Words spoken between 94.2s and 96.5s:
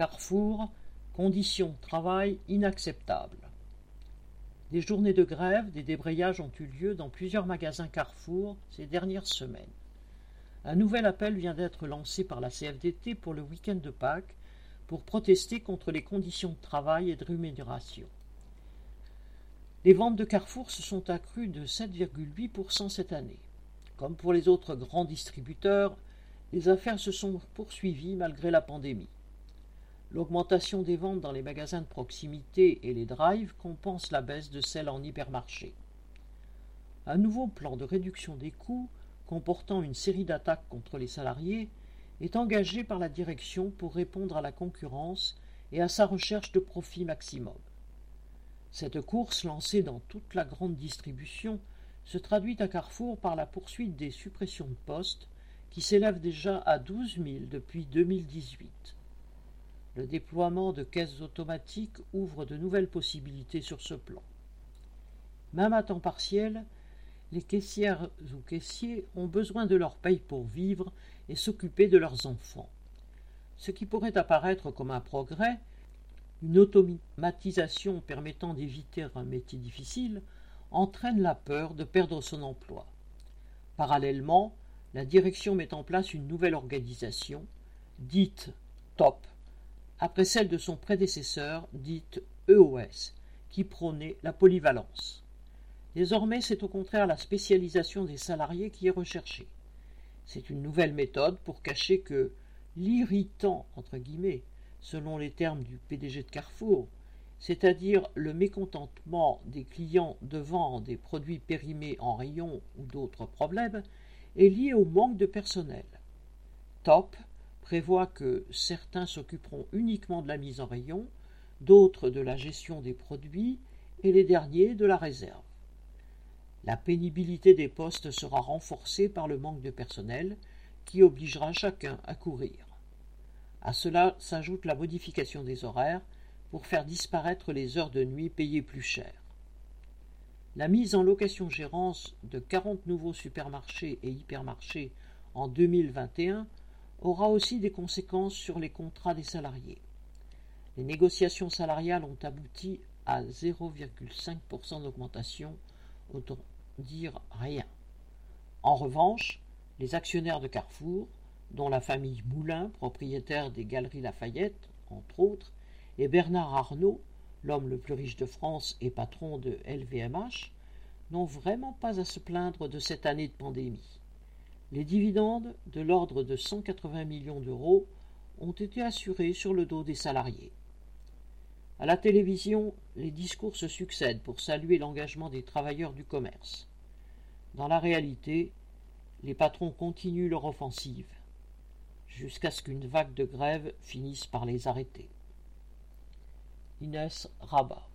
la polyvalence. Désormais,